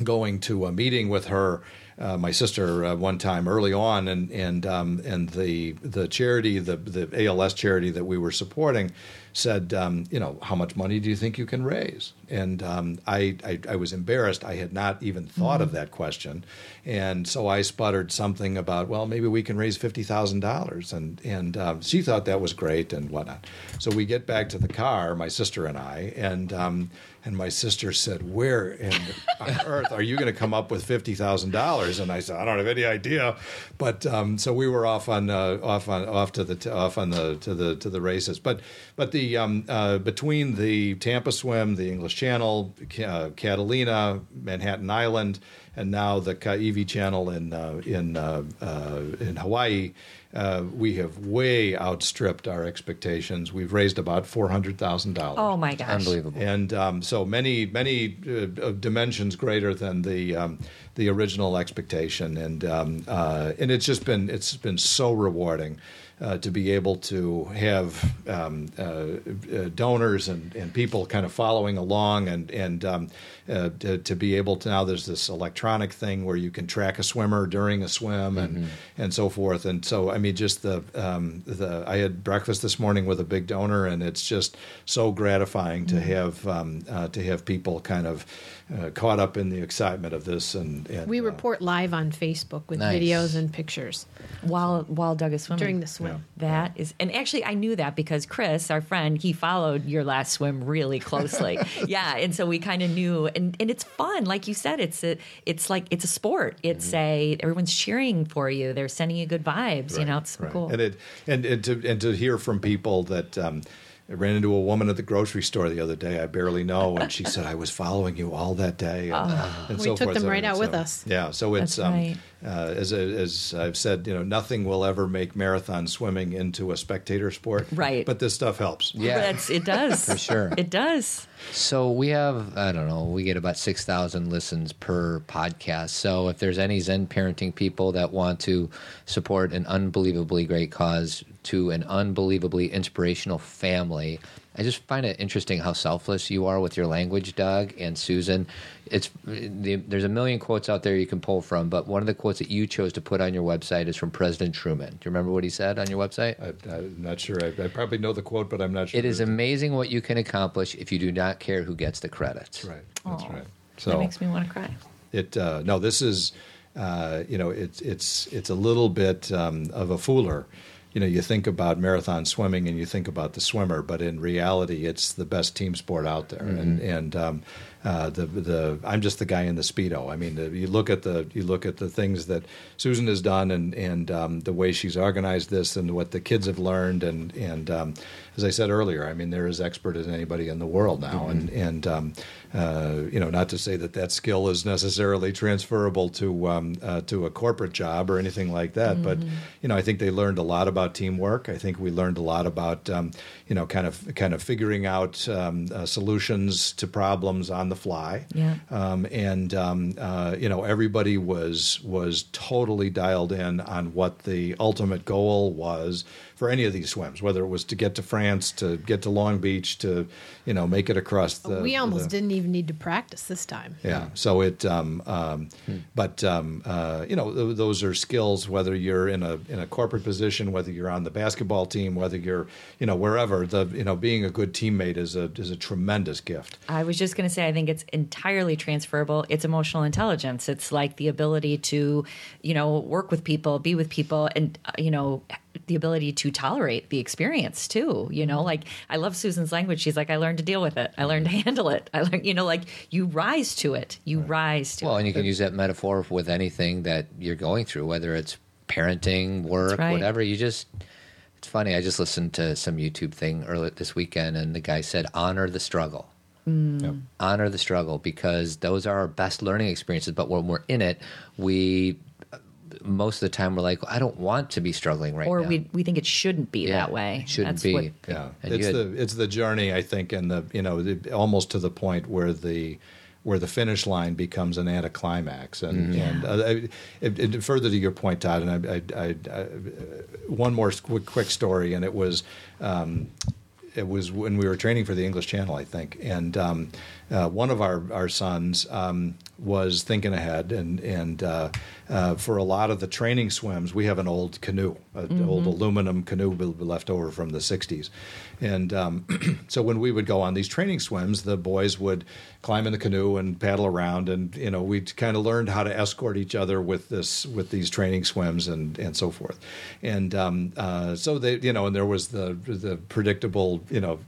[0.04, 1.62] going to a meeting with her,
[2.00, 6.60] uh, my sister, uh, one time early on, and and um, and the the charity,
[6.60, 8.92] the the ALS charity that we were supporting,
[9.34, 12.13] said, um, you know, how much money do you think you can raise?
[12.30, 14.43] And um, I, I I was embarrassed.
[14.43, 16.46] I had not even thought of that question,
[16.86, 21.19] and so I sputtered something about, well, maybe we can raise fifty thousand dollars, and
[21.24, 23.46] and um, she thought that was great and whatnot.
[23.80, 26.54] So we get back to the car, my sister and I, and.
[26.54, 26.91] Um,
[27.26, 28.93] and my sister said, "Where in
[29.39, 32.36] on earth are you going to come up with fifty thousand dollars?" And I said,
[32.36, 33.38] "I don't have any idea."
[33.78, 36.98] But um, so we were off on uh, off on off to the t- off
[36.98, 38.39] on the to the to the races.
[38.39, 38.60] But
[38.96, 42.74] but the um, uh, between the Tampa Swim, the English Channel,
[43.06, 45.40] uh, Catalina, Manhattan Island,
[45.76, 49.94] and now the Kaiwi Channel in uh, in uh, uh, in Hawaii.
[50.34, 53.54] Uh, we have way outstripped our expectations.
[53.54, 55.90] We've raised about four hundred thousand dollars Oh my gosh.
[55.90, 56.42] Unbelievable.
[56.42, 60.58] and um, so many many uh, dimensions greater than the um,
[60.96, 65.80] the original expectation and um, uh, and it's just been it's been so rewarding
[66.24, 71.34] uh, to be able to have um, uh, uh, donors and, and people kind of
[71.34, 73.10] following along and and um,
[73.50, 76.98] uh, to, to be able to now there's this electronic thing where you can track
[76.98, 79.66] a swimmer during a swim and and so forth.
[79.66, 83.26] And so I mean just the um, the I had breakfast this morning with a
[83.26, 84.56] big donor and it's just
[84.86, 88.26] so gratifying to have um, uh, to have people kind of
[88.74, 92.12] uh, caught up in the excitement of this and, and We uh, report live on
[92.12, 93.00] Facebook with Nice.
[93.02, 94.08] videos and pictures
[94.42, 96.26] While while Doug is swimming during the swim.
[96.38, 100.32] That is, and actually, I knew that because Chris, our friend, he followed your last
[100.32, 101.60] swim really closely.
[101.88, 105.04] yeah, and so we kind of knew, and and it's fun, like you said, it's
[105.04, 106.58] a, it's like it's a sport.
[106.64, 106.96] It's Mm-hmm.
[106.98, 108.74] a everyone's cheering for you.
[108.74, 109.98] They're sending you good vibes.
[110.00, 110.52] You know, it's Right.
[110.52, 110.70] cool.
[110.70, 110.96] And it
[111.28, 113.62] and, and to and to hear from people that um,
[114.10, 116.98] I ran into a woman at the grocery store the other day I barely know,
[116.98, 119.10] and she said I was following you all that day.
[119.12, 119.32] And,
[119.70, 120.13] and We so took forth.
[120.16, 121.06] them So right out it's, with us.
[121.08, 122.18] Yeah, so it's That's um, right.
[122.46, 126.78] uh, as as I've said, you know, nothing will ever make marathon swimming into a
[126.78, 127.68] spectator sport.
[127.72, 128.06] Right.
[128.06, 128.94] But this stuff helps.
[128.94, 129.20] Yeah.
[129.20, 130.54] That's, it does For sure.
[130.58, 131.26] It does.
[131.52, 135.89] So we have, I don't know, we get about 6,000 listens per podcast.
[135.89, 138.69] So if there's any Zen parenting people that want to
[139.06, 144.19] support an unbelievably great cause to an unbelievably inspirational family,
[144.56, 148.48] I just find it interesting how selfless you are with your language, Doug and Susan.
[148.86, 152.06] It's the, there's a million quotes out there you can pull from, but one of
[152.06, 154.89] the quotes that you chose to put on your website is from President Truman.
[154.92, 156.39] Do you remember what he said on your website?
[156.39, 157.38] I, I'm not sure.
[157.44, 159.00] I, I probably know the quote, but I'm not sure.
[159.00, 162.10] It is amazing what you can accomplish if you do not care who gets the
[162.10, 162.44] credit.
[162.44, 162.84] That's right.
[163.06, 163.34] That's Aw.
[163.34, 163.46] right.
[163.86, 164.70] that makes me want to cry.
[165.12, 166.34] It uh, no, this is
[166.76, 170.46] uh, you know it's it's it's a little bit um, of a fooler.
[170.94, 174.20] You know, you think about marathon swimming and you think about the swimmer, but in
[174.20, 176.44] reality, it's the best team sport out there.
[176.44, 177.42] And and um,
[177.84, 180.12] uh, the the I'm just the guy in the speedo.
[180.12, 182.43] I mean, the, you look at the you look at the things that
[182.78, 186.48] Susan has done and and um, the way she's organized this and what the kids
[186.48, 187.93] have learned and and um,
[188.36, 191.28] as I said earlier, I mean, they're as expert as anybody in the world now.
[191.28, 192.13] And and um,
[192.54, 197.02] uh, you know, not to say that that skill is necessarily transferable to um, uh,
[197.02, 199.19] to a corporate job or anything like that, but
[199.62, 201.50] you know, I think they learned a lot about teamwork.
[201.50, 203.12] I think we learned a lot about um,
[203.48, 207.76] you know, kind of kind of figuring out um, uh, solutions to problems on the
[207.76, 208.26] fly.
[208.34, 208.56] Yeah.
[208.72, 214.56] Um, and um, uh, you know everybody was was totally dialed in on what the
[214.60, 218.52] ultimate goal was for any of these swims, whether it was to get to France,
[218.54, 220.08] to get to Long Beach, to
[220.46, 221.62] you know make it across the.
[221.62, 223.76] we almost the- didn't even need to practice this time.
[223.84, 224.10] yeah.
[224.13, 225.50] So it, um, um,
[225.96, 228.50] but um, uh, you know, th- those are skills.
[228.50, 232.17] Whether you're in a in a corporate position, whether you're on the basketball team, whether
[232.17, 232.48] you're
[232.80, 236.22] you know wherever, the you know being a good teammate is a is a tremendous
[236.22, 236.58] gift.
[236.69, 239.26] I was just going to say, I think it's entirely transferable.
[239.30, 240.50] It's emotional intelligence.
[240.50, 242.06] It's like the ability to,
[242.41, 245.22] you know, work with people, be with people, and, uh, you know,
[245.67, 248.08] the ability to tolerate the experience too.
[248.12, 248.45] You know, mm-hmm.
[248.45, 249.82] like I love Susan's language.
[249.82, 250.93] She's like, I learned to deal with it.
[250.97, 251.89] I learned to handle it.
[251.93, 253.99] I learned, you know, like you rise to it.
[254.06, 254.93] You rise to Well, it.
[254.93, 258.38] Well, and you can use that metaphor with anything that you're going through, whether it's
[258.67, 259.91] parenting, work, right.
[259.91, 260.21] whatever.
[260.21, 260.67] You just,
[261.38, 261.76] it's funny.
[261.76, 265.49] I just listened to some YouTube thing earlier this weekend, and the guy said, honor
[265.49, 266.10] the struggle.
[266.47, 266.82] Mm.
[266.82, 266.95] Yep.
[267.19, 270.13] Honor the struggle because those are our best learning experiences.
[270.13, 271.02] But when we're in it,
[271.38, 271.99] we,
[272.84, 275.46] most of the time, we're like, I don't want to be struggling right or now.
[275.46, 277.22] Or we we think it shouldn't be Yeah, that way.
[277.24, 277.74] It shouldn't That's be.
[277.74, 280.82] what- Yeah, And it's you the it's the journey I think, and the you know
[280.82, 282.78] the, almost to the point where the
[283.24, 286.70] where the finish line becomes an anticlimax, and and uh, I-
[287.02, 289.44] it, it, further to your point, Todd, and I, I, I, I
[290.28, 292.24] one more quick, quick story, and it was.
[292.60, 293.08] Um,
[293.76, 296.70] it was when we were training for the English Channel, I think, and um,
[297.12, 301.50] uh, one of our our sons um, was thinking ahead, and and uh,
[301.89, 305.46] uh, for a lot of the training swims, we have an old canoe, an old
[305.46, 307.89] aluminum canoe left over from the '60s,
[308.42, 309.06] and um,
[309.48, 312.06] so when we would go on these training swims, the boys would
[312.42, 315.63] climb in the canoe and paddle around, and you know we kind of learned how
[315.63, 319.39] to escort each other with this with these training swims and and so forth,
[319.82, 324.00] and um, uh, so they you know and there was the the predictable you know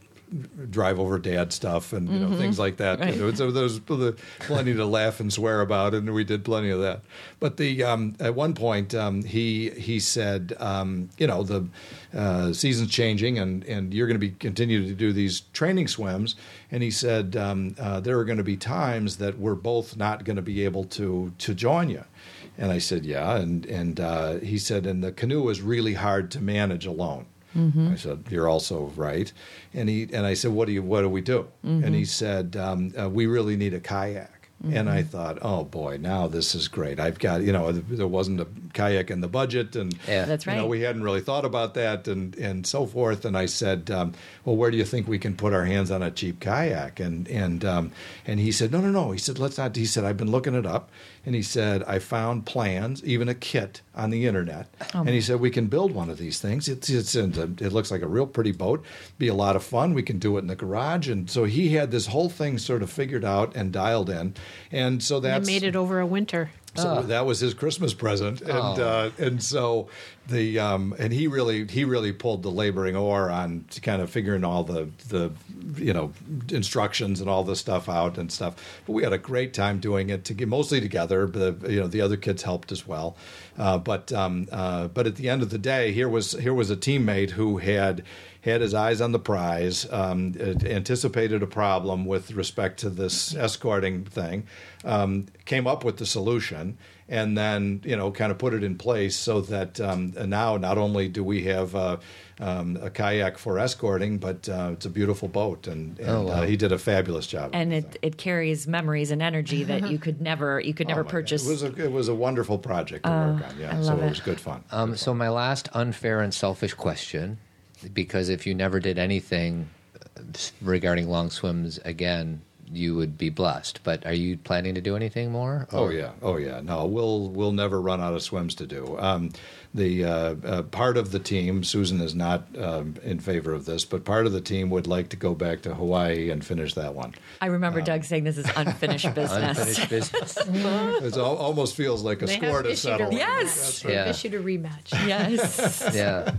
[0.70, 3.00] drive over dad stuff and you know things like that.
[3.14, 6.82] You know, so there's plenty to laugh and swear about, and we did plenty of
[6.82, 7.02] that.
[7.40, 11.68] But the um, at one point um, he he said, um, you know, the
[12.14, 16.36] uh, season's changing, and and you're going to be continue to do these training swims.
[16.72, 20.24] And he said um, uh, there are going to be times that we're both not
[20.24, 22.04] going to be able to to join you.
[22.58, 23.36] And I said, yeah.
[23.36, 27.26] And and uh, he said, and the canoe is really hard to manage alone.
[27.56, 29.32] I said, "You're also right."
[29.74, 30.84] And he and I said, "What do you?
[30.84, 34.32] What do we do?" And he said, um, uh, "We really need a kayak."
[34.72, 37.00] And I thought, "Oh boy, now this is great.
[37.00, 40.26] I've got you know there wasn't a kayak in the budget, and Yeah.
[40.26, 43.46] That's you know, we hadn't really thought about that, and and so forth." And I
[43.48, 44.14] said, um,
[44.44, 47.28] "Well, where do you think we can put our hands on a cheap kayak?" And
[47.28, 47.92] and um,
[48.26, 50.56] and he said, "No, no, no." He said, "Let's not." He said, "I've been looking
[50.56, 50.90] it up."
[51.26, 54.68] And he said, I found plans, even a kit on the internet.
[54.94, 56.68] Oh, and he said, we can build one of these things.
[56.68, 58.86] It's, it's in the, it looks like a real pretty boat.
[59.18, 59.94] Be a lot of fun.
[59.94, 61.10] We can do it in the garage.
[61.10, 64.36] And so he had this whole thing sort of figured out and dialed in.
[64.72, 66.52] And so that's made it over a winter.
[66.76, 69.88] So that was his Christmas present, and uh, and so
[70.28, 74.10] the um, and he really he really pulled the laboring oar on to kind of
[74.10, 75.32] figuring all the the
[75.76, 76.12] you know
[76.52, 78.56] instructions and all the stuff out and stuff.
[78.86, 81.28] But we had a great time doing it to get mostly together.
[81.28, 83.16] But you know the other kids helped as well.
[83.58, 86.70] Uh, but um, uh, but at the end of the day, here was here was
[86.70, 88.04] a teammate who had
[88.46, 90.34] had his eyes on the prize, um,
[90.66, 94.46] anticipated a problem with respect to this escorting thing,
[94.84, 96.78] um, came up with the solution,
[97.10, 100.78] and then you know kind of put it in place so that um, now not
[100.78, 101.98] only do we have uh,
[102.40, 106.32] um, a kayak for escorting, but uh, it's a beautiful boat, and, and Oh, wow.
[106.34, 107.50] uh, he did a fabulous job.
[107.54, 110.90] and with it, it carries memories and energy that you could never you could Oh
[110.90, 111.12] never my God.
[111.12, 111.46] purchase.
[111.46, 113.60] It was a it was a wonderful project to work on.
[113.60, 114.10] Yeah, I so it it.
[114.10, 114.64] was good fun.
[114.72, 117.38] Um, so my last unfair and selfish question,
[117.94, 119.70] because if you never did anything
[120.18, 120.22] uh,
[120.62, 123.82] regarding long swims again, you would be blessed.
[123.84, 125.68] But are you planning to do anything more?
[125.72, 126.62] Oh yeah, oh yeah.
[126.62, 128.98] No, we'll we'll never run out of swims to do.
[129.00, 129.32] Um,
[129.76, 133.84] the uh, uh, part of the team, Susan is not um, in favor of this,
[133.86, 136.96] but part of the team would like to go back to Hawaii and finish that
[136.96, 137.14] one.
[137.42, 139.58] I remember Doug saying this is unfinished business.
[139.60, 140.38] Unfinished business.
[141.06, 143.10] It al- almost feels like a They score to settle.
[143.10, 143.82] a Yes.
[143.82, 144.10] They've Yeah.
[144.10, 144.92] issued a rematch.
[145.06, 145.84] yes.
[145.94, 146.32] yeah.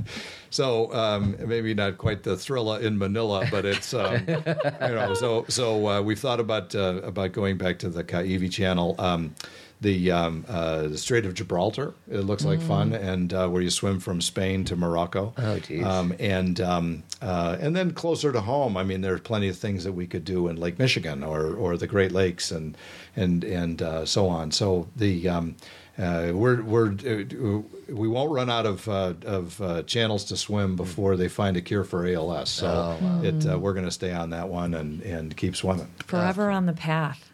[0.51, 5.15] So um, maybe not quite the thriller in Manila, but it's um, you know.
[5.15, 8.95] So so uh, we've thought about uh, about going back to the Kaiwi Channel.
[8.99, 9.35] Um,
[9.81, 11.95] the um, uh, the Strait of Gibraltar.
[12.11, 15.35] It looks like fun, and uh, where you swim from Spain to Morocco.
[15.37, 15.85] Oh, geez.
[15.85, 19.85] Um, and um, uh, and then closer to home, I mean, there's plenty of things
[19.85, 22.77] that we could do in Lake Michigan or or the Great Lakes and
[23.15, 24.51] and and uh, so on.
[24.51, 25.57] So the um,
[25.99, 30.77] uh, we're we're uh, we won't run out of uh, of uh, channels to swim
[30.77, 32.51] before they find a cure for ALS.
[32.51, 35.89] So it uh, we're going to stay on that one and and keep swimming.
[36.07, 37.33] Forever on the path.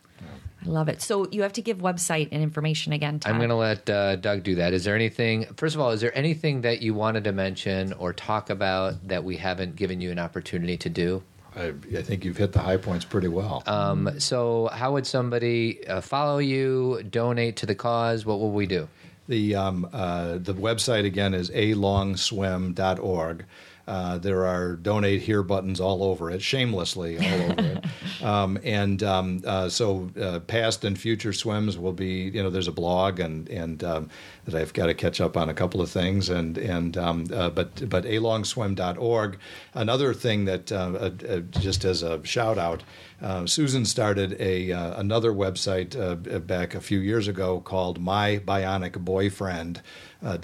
[0.65, 1.03] I love it.
[1.03, 3.19] So you have to give website and information again.
[3.19, 3.33] Todd.
[3.33, 4.73] I'm going to let uh, Doug do that.
[4.73, 8.13] Is there anything, first of all, is there anything that you wanted to mention or
[8.13, 11.23] talk about that we haven't given you an opportunity to do?
[11.55, 13.63] I, I think you've hit the high points pretty well.
[13.67, 18.25] Um, so, how would somebody uh, follow you, donate to the cause?
[18.25, 18.89] What will we do?
[19.29, 23.45] The um, uh, the website again is alongswim.org.
[23.87, 27.85] Uh, there are donate here buttons all over it, shamelessly all over it.
[28.23, 32.69] Um, and um, uh, so uh, past and future swims will be, you know, there's
[32.69, 34.11] a blog and and um,
[34.45, 36.29] that I've got to catch up on a couple of things.
[36.29, 39.39] And and um, uh, but but alongswim.org.
[39.75, 42.83] Another thing that uh, uh, uh, just as a shout out.
[43.23, 48.39] Uh, Susan started a uh, another website uh, back a few years ago called My
[48.39, 49.81] Bionic Boyfriend.
[50.21, 50.37] Uh,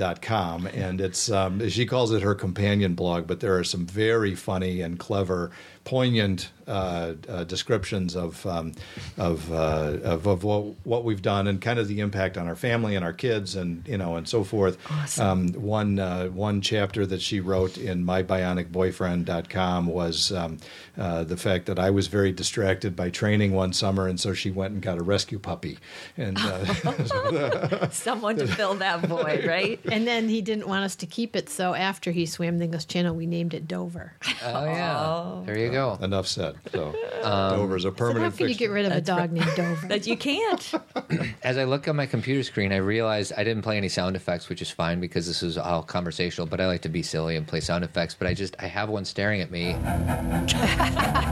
[0.72, 4.80] and it's um, she calls it her companion blog but there are some very funny
[4.80, 5.52] and clever
[5.88, 8.74] poignant uh, uh, descriptions of um,
[9.16, 12.54] of, uh, of of what, what we've done and kind of the impact on our
[12.54, 14.76] family and our kids and you know and so forth.
[15.18, 20.58] Um, one uh, one chapter that she wrote in mybionicboyfriend.com was um,
[20.98, 24.50] uh, the fact that I was very distracted by training one summer and so she
[24.50, 25.78] went and got a rescue puppy
[26.18, 29.80] and uh, Someone to fill that void, right?
[29.90, 32.86] And then he didn't want us to keep it, so after he swam the English
[32.86, 34.12] Channel, we named it Dover.
[34.44, 35.42] Oh, yeah.
[35.46, 35.77] There you go.
[36.00, 36.56] Enough said.
[36.72, 38.58] So Um, is a So permanent how can you fixture.
[38.66, 39.86] get rid of a dog named Dover?
[39.88, 40.72] that you can't.
[41.42, 44.48] As I look on my computer screen, I realized I didn't play any sound effects,
[44.48, 46.46] which is fine because this is all conversational.
[46.46, 48.14] But I like to be silly and play sound effects.
[48.14, 49.72] But I just I have one staring at me.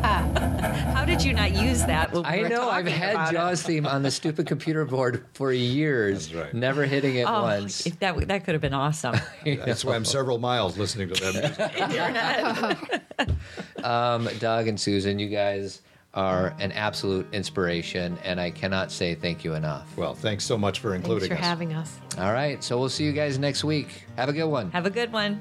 [0.07, 2.13] How did you not use that?
[2.13, 3.37] when we I were know I've talking had about it?
[3.37, 6.55] Jaws theme on the stupid computer board for years, That's right.
[6.55, 7.87] never hitting it Oh, once.
[7.87, 9.15] if that that could have been awesome.
[9.45, 11.35] That's why I'm several miles listening to that
[13.29, 13.37] music.
[13.85, 15.83] Um, Doug and Susan, you guys
[16.15, 19.95] are an absolute inspiration, and I cannot say thank you enough.
[19.97, 21.41] Well, thanks so much for Thanks including for us.
[21.41, 22.01] having us.
[22.19, 24.05] All right, so we'll see you guys next week.
[24.17, 24.71] Have a good one.
[24.71, 25.41] Have a good one.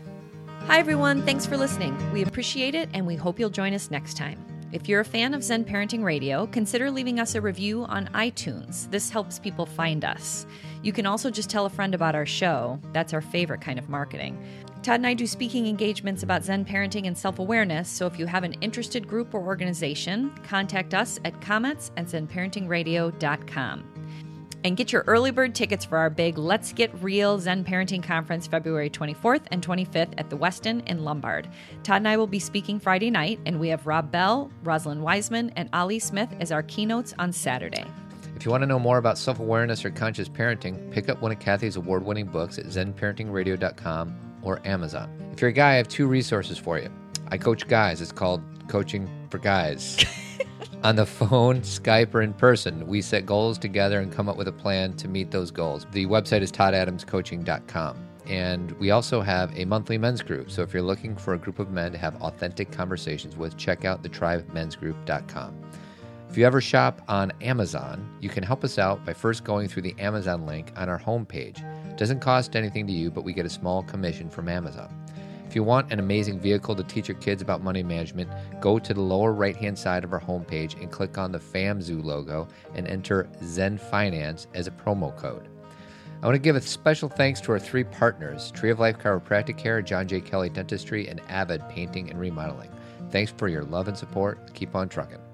[0.68, 1.22] Hi, everyone.
[1.24, 1.96] Thanks for listening.
[2.12, 4.44] We appreciate it, and we hope you'll join us next time.
[4.74, 8.90] If you're a fan of Zen Parenting Radio, consider leaving us a review on iTunes.
[8.92, 10.46] This helps people find us.
[10.84, 12.80] You can also just tell a friend about our show.
[12.92, 14.38] That's our favorite kind of marketing.
[14.86, 18.28] Todd and I do speaking engagements about Zen parenting and self awareness, so if you
[18.28, 23.84] have an interested group or organization, contact us at comments at zenparentingradio.com.
[24.64, 28.46] And get your early bird tickets for our big Let's Get Real Zen Parenting Conference
[28.46, 31.50] February 24th and 25th at the Westin in Lombard.
[31.82, 35.50] Todd and I will be speaking Friday night, and we have Rob Bell, Rosalind Wiseman,
[35.56, 37.86] and Ali Smith as our keynotes on Saturday.
[38.36, 41.32] If you want to know more about self awareness or conscious parenting, pick up one
[41.32, 45.10] of Cathy's award winning books at zenparentingradio.com or Amazon.
[45.34, 46.90] If you're a guy, I have two resources for you.
[47.28, 50.06] I coach guys, it's called Coaching for Guys.
[50.84, 54.48] On the phone, Skype, or in person, we set goals together and come up with
[54.48, 55.88] a plan to meet those goals.
[55.92, 57.98] The website is toddadamscoaching.com.
[58.28, 60.50] And we also have a monthly men's group.
[60.50, 63.86] So if you're looking for a group of men to have authentic conversations with, check
[63.86, 65.62] out thethrivemensgroup.com.
[66.30, 69.84] If you ever shop on Amazon, you can help us out by first going through
[69.84, 71.64] the Amazon link on our homepage.
[71.98, 74.94] Doesn't cost anything to you, but we get a small commission from Amazon.
[75.48, 78.30] If you want an amazing vehicle to teach your kids about money management,
[78.60, 82.04] go to the lower right hand side of our homepage and click on the FamZoo
[82.04, 85.48] logo and enter Zen Finance as a promo code.
[86.22, 89.58] I want to give a special thanks to our three partners Tree of Life Chiropractic
[89.58, 90.20] Care, John J.
[90.20, 92.72] Kelly Dentistry, and Avid Painting and Remodeling.
[93.12, 94.54] Thanks for your love and support.
[94.54, 95.25] Keep on trucking.